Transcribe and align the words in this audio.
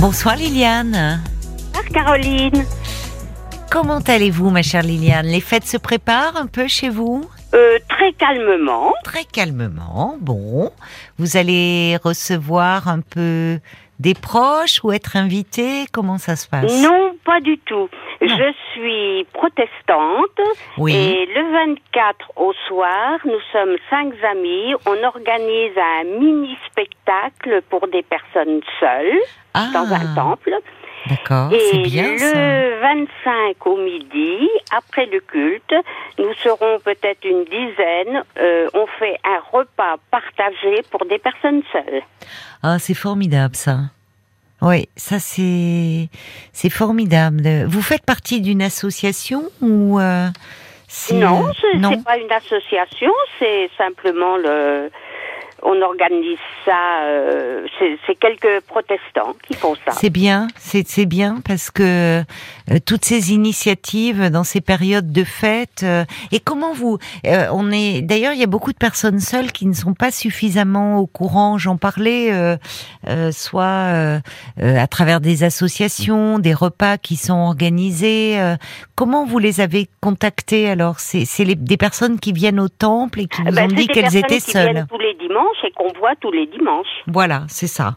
Bonsoir 0.00 0.36
Liliane. 0.36 1.20
Bonsoir 1.72 1.84
Caroline. 1.92 2.64
Comment 3.70 4.00
allez-vous 4.06 4.50
ma 4.50 4.62
chère 4.62 4.82
Liliane? 4.82 5.26
Les 5.26 5.40
fêtes 5.40 5.64
se 5.66 5.76
préparent 5.76 6.36
un 6.36 6.46
peu 6.46 6.66
chez 6.68 6.88
vous? 6.88 7.24
Euh, 7.54 7.78
très 7.88 8.12
calmement. 8.12 8.94
Très 9.04 9.24
calmement. 9.24 10.16
Bon, 10.20 10.70
vous 11.18 11.36
allez 11.36 11.96
recevoir 12.02 12.88
un 12.88 13.00
peu 13.00 13.58
des 13.98 14.14
proches 14.14 14.80
ou 14.82 14.92
être 14.92 15.16
invité? 15.16 15.84
Comment 15.92 16.18
ça 16.18 16.34
se 16.36 16.48
passe? 16.48 16.82
Non, 16.82 17.12
pas 17.24 17.40
du 17.40 17.58
tout. 17.58 17.88
Non. 18.22 18.28
Je 18.36 18.52
suis 18.72 19.24
protestante 19.32 20.40
Oui. 20.78 20.94
et 20.94 21.26
le 21.26 21.52
24 21.52 22.32
au 22.36 22.52
soir, 22.68 23.18
nous 23.24 23.40
sommes 23.52 23.76
cinq 23.88 24.12
amis. 24.30 24.74
On 24.86 25.04
organise 25.04 25.72
un 25.76 26.04
mini 26.18 26.56
spectacle 26.70 27.62
pour 27.70 27.86
des 27.88 28.02
personnes 28.02 28.60
seules 28.78 29.18
ah, 29.54 29.68
dans 29.72 29.92
un 29.92 30.14
temple. 30.14 30.54
D'accord, 31.08 31.50
c'est 31.50 31.78
Et 31.78 31.82
bien 31.82 32.16
ça. 32.18 32.34
le 32.34 32.80
25 32.82 33.66
au 33.66 33.76
midi, 33.78 34.48
après 34.70 35.06
le 35.06 35.20
culte, 35.20 35.74
nous 36.18 36.32
serons 36.42 36.78
peut-être 36.84 37.24
une 37.24 37.44
dizaine. 37.44 38.22
Euh, 38.38 38.68
on 38.74 38.86
fait 38.98 39.16
un 39.24 39.40
repas 39.50 39.96
partagé 40.10 40.82
pour 40.90 41.06
des 41.06 41.18
personnes 41.18 41.62
seules. 41.72 42.02
Ah, 42.62 42.78
c'est 42.78 42.94
formidable 42.94 43.56
ça. 43.56 43.78
Oui, 44.62 44.90
ça 44.94 45.18
c'est 45.18 46.10
c'est 46.52 46.68
formidable. 46.68 47.64
Vous 47.66 47.80
faites 47.80 48.04
partie 48.04 48.42
d'une 48.42 48.60
association 48.60 49.44
ou 49.62 49.98
euh, 49.98 50.28
c'est- 50.86 51.14
Non, 51.14 51.50
ce 51.54 51.78
non? 51.78 51.90
n'est 51.92 52.02
pas 52.02 52.18
une 52.18 52.30
association, 52.30 53.10
c'est 53.38 53.70
simplement 53.78 54.36
le. 54.36 54.90
On 55.62 55.80
organise 55.82 56.38
ça. 56.64 57.02
euh, 57.04 57.66
c'est 58.06 58.14
quelques 58.14 58.60
protestants 58.66 59.34
qui 59.46 59.54
font 59.54 59.74
ça. 59.84 59.92
C'est 59.92 60.10
bien, 60.10 60.48
c'est 60.56 61.06
bien 61.06 61.36
parce 61.46 61.70
que 61.70 62.22
toutes 62.78 63.04
ces 63.04 63.32
initiatives 63.32 64.30
dans 64.30 64.44
ces 64.44 64.60
périodes 64.60 65.10
de 65.12 65.24
fête. 65.24 65.82
euh, 65.82 66.04
et 66.30 66.38
comment 66.40 66.72
vous 66.72 66.98
euh, 67.26 67.46
On 67.52 67.70
est 67.72 68.02
d'ailleurs, 68.02 68.32
il 68.32 68.38
y 68.40 68.44
a 68.44 68.46
beaucoup 68.46 68.72
de 68.72 68.78
personnes 68.78 69.18
seules 69.18 69.50
qui 69.52 69.66
ne 69.66 69.72
sont 69.72 69.94
pas 69.94 70.10
suffisamment 70.10 70.98
au 70.98 71.06
courant. 71.06 71.58
J'en 71.58 71.76
parlais, 71.76 72.32
euh, 72.32 72.56
euh, 73.08 73.32
soit 73.32 73.64
euh, 73.64 74.20
euh, 74.62 74.78
à 74.78 74.86
travers 74.86 75.20
des 75.20 75.42
associations, 75.42 76.38
des 76.38 76.54
repas 76.54 76.96
qui 76.98 77.16
sont 77.16 77.34
organisés. 77.34 78.38
euh, 78.40 78.56
comment 78.94 79.24
vous 79.26 79.38
les 79.38 79.60
avez 79.60 79.88
contactées 80.00 80.68
alors? 80.68 81.00
C'est 81.00 81.24
c'est 81.24 81.44
des 81.44 81.76
personnes 81.76 82.20
qui 82.20 82.32
viennent 82.32 82.60
au 82.60 82.68
temple 82.68 83.20
et 83.20 83.26
qui 83.26 83.42
vous 83.42 83.50
Ben, 83.52 83.64
ont 83.66 83.68
c'est 83.70 83.74
dit 83.76 83.86
qu'elles 83.88 84.16
étaient 84.16 84.40
qui 84.40 84.50
seules. 84.52 84.72
viennent 84.72 84.86
tous 84.88 84.98
les 84.98 85.14
dimanches 85.14 85.64
et 85.66 85.72
qu'on 85.72 85.92
voit 85.98 86.14
tous 86.20 86.30
les 86.32 86.46
dimanches. 86.46 86.86
Voilà, 87.06 87.44
c'est 87.48 87.66
ça. 87.66 87.96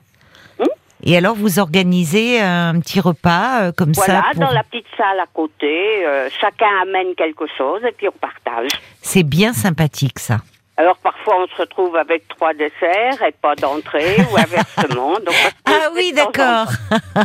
Et 1.06 1.18
alors 1.18 1.36
vous 1.36 1.60
organisez 1.60 2.40
un 2.40 2.80
petit 2.80 3.00
repas 3.02 3.64
euh, 3.64 3.72
comme 3.76 3.92
Voilà, 3.92 4.22
ça 4.22 4.30
pour... 4.34 4.42
dans 4.46 4.52
la 4.52 4.64
petite 4.64 4.86
salle 4.98 5.20
à 5.20 5.26
côté, 5.34 6.06
euh, 6.06 6.30
chacun 6.40 6.70
amène 6.82 7.14
quelque 7.16 7.46
chose 7.58 7.82
et 7.88 7.92
puis 7.92 8.08
on 8.08 8.12
partage. 8.14 8.70
C'est 9.02 9.24
bien 9.24 9.52
sympathique 9.54 10.20
ça. 10.20 10.38
Alors 10.78 10.98
parfois 10.98 11.36
on 11.44 11.48
se 11.48 11.62
retrouve 11.62 11.96
avec 11.98 12.28
trois 12.30 12.54
desserts 12.54 13.22
et 13.28 13.32
pas 13.34 13.54
d'entrée 13.56 14.16
ou 14.32 14.38
inversement. 14.38 15.14
Donc, 15.16 15.36
Ah 15.66 15.90
oui, 15.94 16.14
d'accord. 16.16 16.68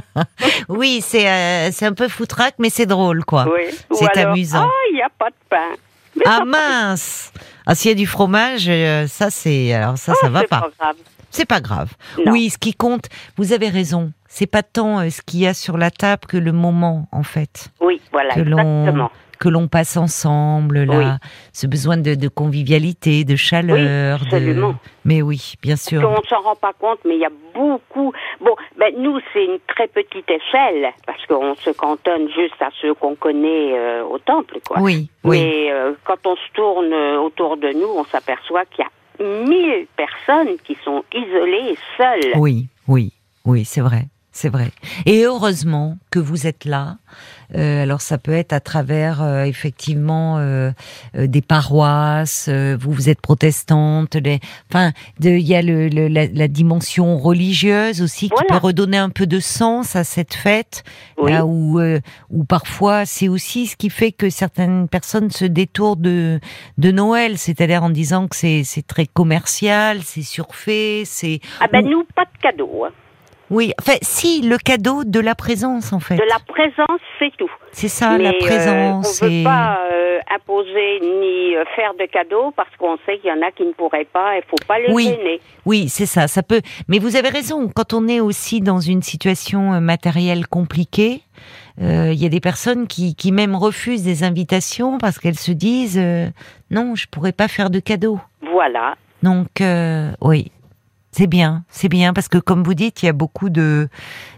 oui, 0.69 1.01
c'est 1.01 1.29
euh, 1.29 1.71
c'est 1.73 1.87
un 1.87 1.95
peu 1.95 2.09
foutraque, 2.09 2.55
mais 2.59 2.71
c'est 2.71 2.87
drôle 2.87 3.25
quoi. 3.25 3.47
Oui. 3.47 3.63
Ou 3.91 3.95
C'est 3.95 4.17
amusant. 4.19 4.67
Ah, 4.69 4.87
il 4.91 4.97
n'y 4.97 5.03
a 5.03 5.09
pas 5.09 5.31
de 5.31 5.35
pain. 5.49 5.71
Mais 6.17 6.25
Ah 6.27 6.39
ça- 6.39 6.45
mince 6.45 7.33
Ah 7.65 7.75
s'il 7.75 7.91
y 7.91 7.93
a 7.93 7.97
du 7.97 8.07
fromage, 8.07 8.67
euh, 8.69 9.07
ça 9.07 9.31
c'est 9.31 9.73
alors 9.73 9.97
ça 9.99 10.15
ça 10.15 10.27
Ah, 10.27 10.29
va 10.31 10.43
pas. 10.45 10.69
grave. 10.79 10.97
C'est 11.31 11.47
pas 11.49 11.61
grave. 11.61 11.93
Non. 12.25 12.33
Oui, 12.33 12.51
ce 12.51 12.59
qui 12.59 12.75
compte, 12.75 13.07
vous 13.37 13.53
avez 13.53 13.69
raison. 13.69 14.13
C'est 14.29 14.47
pas 14.47 14.63
tant 14.63 15.01
euh, 15.01 15.11
ce 15.11 15.23
qu'il 15.23 15.41
y 15.41 15.47
a 15.47 15.55
sur 15.55 15.77
la 15.79 15.91
table 15.91 16.23
que 16.29 16.37
le 16.37 16.53
moment 16.53 17.09
en 17.13 17.23
fait 17.23 17.69
Oui, 17.81 18.01
voilà, 18.13 18.35
que 18.35 18.41
l'on 18.41 18.81
exactement. 18.81 19.11
que 19.39 19.49
l'on 19.49 19.69
passe 19.69 19.97
ensemble 19.97 20.83
là, 20.83 20.99
Oui. 20.99 21.05
ce 21.53 21.67
besoin 21.69 21.97
de, 21.97 22.15
de 22.17 22.29
convivialité, 22.29 23.25
de 23.25 23.37
chaleur, 23.37 24.19
de 24.19 24.25
absolument. 24.25 24.75
Mais 25.05 25.23
oui, 25.23 25.55
bien 25.63 25.77
sûr. 25.77 26.03
On 26.11 26.23
s'en 26.29 26.41
rend 26.43 26.57
pas 26.57 26.73
compte, 26.79 26.99
mais 27.07 27.15
il 27.15 27.21
y 27.21 27.25
a 27.25 27.31
beaucoup. 27.55 28.13
Bon, 28.41 28.55
ben 28.79 28.93
nous 28.99 29.19
c'est 29.33 29.45
une 29.45 29.59
très 29.69 29.87
petite 29.87 30.29
échelle 30.29 30.89
parce 31.07 31.25
qu'on 31.27 31.55
se 31.55 31.71
cantonne 31.71 32.29
juste 32.35 32.61
à 32.61 32.69
ceux 32.83 32.95
qu'on 32.95 33.15
connaît 33.15 33.79
euh, 33.79 34.03
au 34.05 34.19
temple, 34.19 34.59
quoi. 34.69 34.81
Oui, 34.81 35.09
oui. 35.25 35.41
Mais 35.41 35.73
euh, 35.73 35.93
quand 36.05 36.19
on 36.27 36.35
se 36.35 36.53
tourne 36.55 36.93
autour 37.25 37.57
de 37.57 37.69
nous, 37.73 37.89
on 37.97 38.05
s'aperçoit 38.05 38.65
qu'il 38.67 38.81
y 38.85 38.87
a 38.87 38.91
mille 39.21 39.87
personnes 39.97 40.57
qui 40.65 40.77
sont 40.85 41.05
isolées, 41.13 41.77
seules. 41.97 42.33
Oui, 42.37 42.67
oui, 42.87 43.13
oui, 43.45 43.65
c'est 43.65 43.81
vrai, 43.81 44.05
c'est 44.41 44.49
vrai. 44.51 44.71
Et 45.05 45.25
heureusement 45.25 45.99
que 46.11 46.21
vous 46.21 46.47
êtes 46.47 46.65
là. 46.65 46.99
Euh, 47.57 47.83
alors 47.83 48.03
ça 48.03 48.19
peut 48.19 48.33
être 48.33 48.53
à 48.53 48.61
travers 48.61 49.23
euh, 49.23 49.45
effectivement 49.45 50.37
euh, 50.39 50.71
euh, 51.17 51.27
des 51.27 51.41
paroisses. 51.41 52.47
euh, 52.49 52.77
vous 52.79 52.93
vous 52.93 53.09
êtes 53.09 53.21
protestante. 53.21 54.15
Les, 54.17 54.39
enfin, 54.71 54.93
il 55.21 55.39
y 55.41 55.55
a 55.57 55.63
le, 55.63 55.89
le- 55.89 56.09
la, 56.09 56.27
la 56.27 56.47
dimension 56.47 57.17
religieuse 57.19 58.01
aussi 58.03 58.29
qui 58.29 58.45
peut 58.49 58.57
redonner 58.59 58.99
un 58.99 59.09
peu 59.11 59.27
de 59.27 59.41
sens 59.41 59.97
à 59.97 60.05
cette 60.05 60.35
fête. 60.35 60.85
Oui. 61.17 61.33
Là 61.33 61.47
où, 61.47 61.81
euh, 61.81 61.99
où 62.31 62.45
parfois 62.45 63.07
c'est 63.07 63.29
aussi 63.29 63.67
ce 63.67 63.77
qui 63.77 63.91
fait 63.91 64.13
que 64.13 64.31
certaines 64.31 64.87
personnes 64.89 65.31
se 65.31 65.47
détournent 65.47 66.01
de, 66.03 66.41
de 66.77 66.91
Noël, 66.93 67.39
c'est-à-dire 67.39 67.83
en 67.83 67.91
disant 67.91 68.29
que 68.29 68.37
c'est 68.37 68.63
c'est 68.65 68.87
très 68.87 69.07
commercial, 69.07 70.03
c'est 70.05 70.23
surfait, 70.23 71.03
c'est 71.07 71.41
Ah 71.61 71.67
ben 71.73 71.85
Ou- 71.87 71.91
nous 71.91 72.05
pas 72.15 72.25
de 72.27 72.39
cadeaux. 72.43 72.85
hein. 72.85 72.91
Oui, 73.51 73.73
enfin, 73.81 73.97
si, 74.03 74.43
le 74.43 74.59
cadeau 74.59 75.05
de 75.05 75.21
la 75.21 75.35
présence, 75.35 75.93
en 75.93 76.01
fait. 76.01 76.17
De 76.17 76.23
la 76.29 76.39
présence, 76.47 77.01
c'est 77.19 77.31
tout. 77.37 77.51
C'est 77.73 77.89
ça, 77.89 78.17
Mais 78.17 78.25
la 78.25 78.31
euh, 78.31 78.39
présence. 78.41 79.21
on 79.23 79.27
ne 79.27 79.31
veut 79.31 79.37
et- 79.41 79.45
pas 79.45 79.79
euh, 79.93 80.19
imposer 80.35 81.01
ni 81.01 81.57
euh, 81.57 81.65
faire 81.77 81.93
de 81.99 82.05
cadeaux 82.07 82.53
parce 82.57 82.69
qu'on 82.79 82.97
sait 83.07 83.19
qu'il 83.19 83.31
y 83.31 83.33
en 83.33 83.41
a 83.47 83.51
qui 83.51 83.65
ne 83.65 83.73
pourraient 83.73 84.09
pas. 84.13 84.37
Il 84.37 84.43
faut 84.49 84.57
pas 84.67 84.79
les 84.79 84.93
Oui. 84.93 85.05
gêner. 85.05 85.41
Oui, 85.67 85.89
c'est 85.89 86.07
ça, 86.07 86.29
ça 86.29 86.43
peut. 86.43 86.61
Mais 86.89 86.99
vous 86.99 87.17
avez 87.17 87.29
raison, 87.29 87.69
quand 87.75 87.93
on 87.93 88.09
est 88.09 88.21
aussi 88.21 88.61
dans 88.61 88.81
une 88.81 89.03
situation 89.03 89.75
euh, 89.75 89.81
matérielle 89.81 90.47
compliquée, 90.47 91.23
euh, 91.81 92.11
il 92.13 92.21
y 92.23 92.27
a 92.27 92.29
des 92.31 92.41
personnes 92.41 92.87
qui, 92.89 93.15
qui 93.15 93.31
même 93.33 93.55
refusent 93.55 94.03
des 94.03 94.25
invitations 94.25 94.99
parce 94.99 95.19
qu'elles 95.19 95.39
se 95.39 95.53
disent 95.53 95.99
euh, 95.99 96.27
non, 96.71 96.95
je 96.97 97.07
pourrais 97.07 97.33
pas 97.33 97.49
faire 97.49 97.71
de 97.71 97.79
cadeau. 97.81 98.19
Voilà. 98.53 98.95
Donc, 99.23 99.61
euh, 99.61 100.11
oui. 100.21 100.51
C'est 101.19 101.27
bien, 101.27 101.65
c'est 101.69 101.89
bien 101.89 102.13
parce 102.13 102.29
que 102.29 102.39
comme 102.39 102.63
vous 102.63 102.75
dites, 102.75 103.03
il 103.03 103.07
y 103.07 103.09
a 103.09 103.13
beaucoup 103.13 103.51
de 103.51 103.89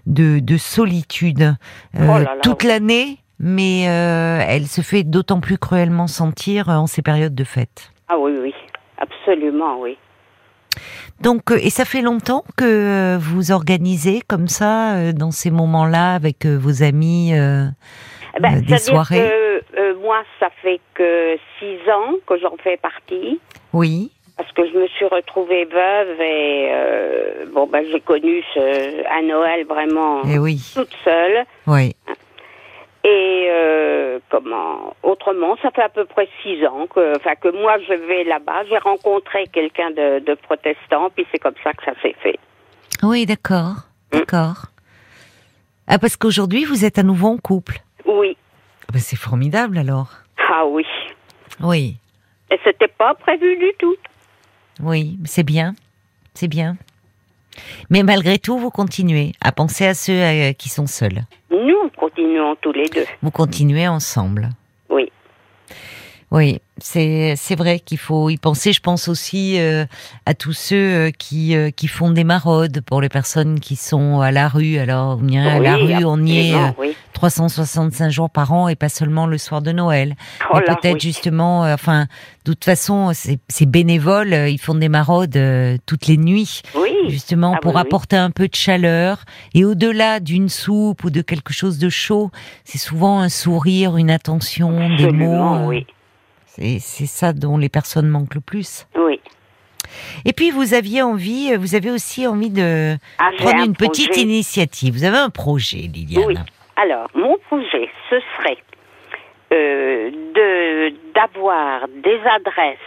de, 0.06 0.38
de 0.38 0.56
solitude 0.56 1.42
euh, 1.42 2.06
Oh 2.08 2.12
là 2.16 2.20
là, 2.20 2.36
toute 2.42 2.62
oui. 2.62 2.68
l'année, 2.70 3.18
mais 3.38 3.86
euh, 3.86 4.40
elle 4.48 4.66
se 4.66 4.80
fait 4.80 5.02
d'autant 5.04 5.40
plus 5.40 5.58
cruellement 5.58 6.06
sentir 6.06 6.70
euh, 6.70 6.76
en 6.76 6.86
ces 6.86 7.02
périodes 7.02 7.34
de 7.34 7.44
fête. 7.44 7.92
Ah 8.08 8.16
oui, 8.18 8.32
oui. 8.40 8.54
Absolument, 8.96 9.78
oui. 9.78 9.98
Donc, 11.20 11.50
et 11.50 11.68
ça 11.68 11.84
fait 11.84 12.00
longtemps 12.00 12.44
que 12.56 13.18
vous 13.18 13.52
organisez 13.52 14.22
comme 14.26 14.48
ça 14.48 15.12
dans 15.12 15.32
ces 15.32 15.50
moments-là 15.50 16.14
avec 16.14 16.46
vos 16.46 16.82
amis. 16.82 17.34
euh, 17.34 17.66
Eh 18.38 18.40
ben, 18.40 18.62
des 18.62 18.78
soirées? 18.78 19.18
que, 19.28 19.78
euh, 19.78 19.94
moi, 20.00 20.22
ça 20.38 20.48
fait 20.62 20.80
que 20.94 21.36
six 21.58 21.76
ans 21.90 22.14
que 22.26 22.38
j'en 22.40 22.56
fais 22.64 22.78
partie. 22.78 23.38
Oui, 23.74 24.12
Parce 24.54 24.68
que 24.68 24.72
je 24.74 24.78
me 24.80 24.88
suis 24.88 25.04
retrouvée 25.04 25.64
veuve 25.64 26.20
et 26.20 26.68
euh, 26.72 27.44
bon 27.52 27.66
ben 27.68 27.84
j'ai 27.90 28.00
connu 28.00 28.42
ce, 28.52 29.06
un 29.18 29.22
Noël 29.22 29.64
vraiment 29.64 30.24
et 30.24 30.38
oui, 30.38 30.58
toute 30.74 30.92
seule. 31.04 31.44
Oui. 31.68 31.94
et 33.04 33.46
euh, 33.48 34.18
comment 34.28 34.94
autrement 35.04 35.56
ça 35.62 35.70
fait 35.70 35.82
à 35.82 35.88
peu 35.88 36.04
près 36.04 36.28
six 36.42 36.66
ans 36.66 36.86
que 36.92 37.16
enfin 37.16 37.36
que 37.36 37.48
moi 37.62 37.78
je 37.86 37.94
vais 37.94 38.24
là-bas. 38.24 38.64
J'ai 38.68 38.78
rencontré 38.78 39.46
quelqu'un 39.52 39.90
de, 39.90 40.18
de 40.18 40.34
protestant 40.34 41.10
puis 41.14 41.24
c'est 41.30 41.38
comme 41.38 41.54
ça 41.62 41.72
que 41.72 41.84
ça 41.84 41.92
s'est 42.02 42.16
fait. 42.20 42.38
Oui, 43.04 43.26
d'accord, 43.26 43.76
d'accord. 44.10 44.64
Ah, 45.86 45.98
parce 46.00 46.16
qu'aujourd'hui 46.16 46.64
vous 46.64 46.84
êtes 46.84 46.98
à 46.98 47.02
nouveau 47.04 47.28
en 47.28 47.38
couple. 47.38 47.76
oui. 48.04 48.36
Ah 48.82 48.92
ben, 48.92 48.98
c'est 48.98 49.16
formidable 49.16 49.78
alors. 49.78 50.08
ah 50.50 50.66
oui. 50.66 50.84
Oui, 51.62 51.96
et 52.50 52.58
c'était 52.64 52.88
pas 52.88 53.14
prévu 53.14 53.56
du 53.56 53.70
tout 53.78 53.94
oui, 54.82 55.18
c'est 55.24 55.42
bien, 55.42 55.74
c'est 56.34 56.48
bien. 56.48 56.76
Mais 57.90 58.02
malgré 58.02 58.38
tout, 58.38 58.58
vous 58.58 58.70
continuez 58.70 59.32
à 59.40 59.52
penser 59.52 59.86
à 59.86 59.94
ceux 59.94 60.12
euh, 60.12 60.52
qui 60.52 60.68
sont 60.68 60.86
seuls. 60.86 61.22
nous 61.50 61.90
continuons 61.96 62.54
tous 62.60 62.72
les 62.72 62.88
deux 62.88 63.04
Vous 63.22 63.30
continuez 63.30 63.88
ensemble. 63.88 64.50
Oui 66.32 66.38
Oui, 66.52 66.60
c'est 66.78 67.34
c'est 67.36 67.56
vrai 67.56 67.78
qu'il 67.80 67.98
faut 67.98 68.30
y 68.30 68.36
penser. 68.36 68.72
Je 68.72 68.80
pense 68.80 69.08
aussi 69.08 69.58
euh, 69.60 69.84
à 70.26 70.32
tous 70.34 70.52
ceux 70.52 70.76
euh, 70.76 71.10
qui 71.10 71.54
euh, 71.56 71.70
qui 71.70 71.88
font 71.88 72.10
des 72.10 72.24
maraudes 72.24 72.80
pour 72.82 73.00
les 73.00 73.08
personnes 73.08 73.58
qui 73.60 73.74
sont 73.76 74.20
à 74.20 74.30
la 74.30 74.48
rue. 74.48 74.78
Alors 74.78 75.18
on 75.22 75.28
irait 75.28 75.50
à 75.50 75.58
la 75.58 75.76
Oui, 75.76 75.96
rue, 75.96 76.04
on 76.04 76.24
y 76.24 76.50
est 76.50 76.54
euh, 76.54 76.68
oui. 76.78 76.94
365 77.14 78.08
jours 78.10 78.30
par 78.30 78.52
an 78.52 78.68
et 78.68 78.76
pas 78.76 78.88
seulement 78.88 79.26
le 79.26 79.36
soir 79.38 79.60
de 79.60 79.72
Noël. 79.72 80.14
Oh 80.50 80.54
Mais 80.56 80.62
peut-être 80.74 80.94
oui. 80.94 81.00
justement, 81.00 81.64
euh, 81.64 81.74
enfin, 81.74 82.06
de 82.46 82.52
toute 82.52 82.64
façon, 82.64 83.10
c'est 83.12 83.38
c'est 83.48 83.66
bénévole. 83.66 84.32
euh, 84.32 84.48
Ils 84.48 84.60
font 84.60 84.74
des 84.74 84.88
maraudes 84.88 85.36
euh, 85.36 85.76
toutes 85.84 86.06
les 86.06 86.16
nuits, 86.16 86.62
Oui. 86.76 86.90
justement 87.08 87.54
Ah 87.56 87.60
pour 87.60 87.72
oui, 87.74 87.80
oui. 87.82 87.86
apporter 87.88 88.16
un 88.16 88.30
peu 88.30 88.48
de 88.48 88.54
chaleur. 88.54 89.24
Et 89.54 89.64
au-delà 89.66 90.20
d'une 90.20 90.48
soupe 90.48 91.04
ou 91.04 91.10
de 91.10 91.20
quelque 91.20 91.52
chose 91.52 91.76
de 91.78 91.90
chaud, 91.90 92.30
c'est 92.64 92.78
souvent 92.78 93.20
un 93.20 93.28
sourire, 93.28 93.96
une 93.98 94.10
attention, 94.10 94.96
des 94.96 95.10
mots. 95.10 95.66
oui. 95.66 95.84
C'est 96.54 97.06
ça 97.06 97.32
dont 97.32 97.56
les 97.56 97.68
personnes 97.68 98.08
manquent 98.08 98.34
le 98.34 98.40
plus. 98.40 98.86
Oui. 98.96 99.20
Et 100.24 100.32
puis 100.32 100.50
vous 100.50 100.74
aviez 100.74 101.02
envie, 101.02 101.52
euh, 101.52 101.58
vous 101.58 101.74
avez 101.74 101.90
aussi 101.90 102.26
envie 102.26 102.50
de 102.50 102.96
Ah, 103.18 103.30
prendre 103.38 103.60
un 103.60 103.64
une 103.64 103.76
petite 103.76 104.16
initiative. 104.16 104.94
Vous 104.94 105.04
avez 105.04 105.18
un 105.18 105.30
projet, 105.30 105.78
Liliane. 105.92 106.24
Oui. 106.26 106.34
Alors, 106.76 107.08
mon 107.14 107.36
projet, 107.48 107.88
ce 108.08 108.16
serait 108.38 108.56
euh, 109.52 110.10
de 110.10 110.94
d'avoir 111.14 111.88
des 111.88 112.20
adresses 112.20 112.78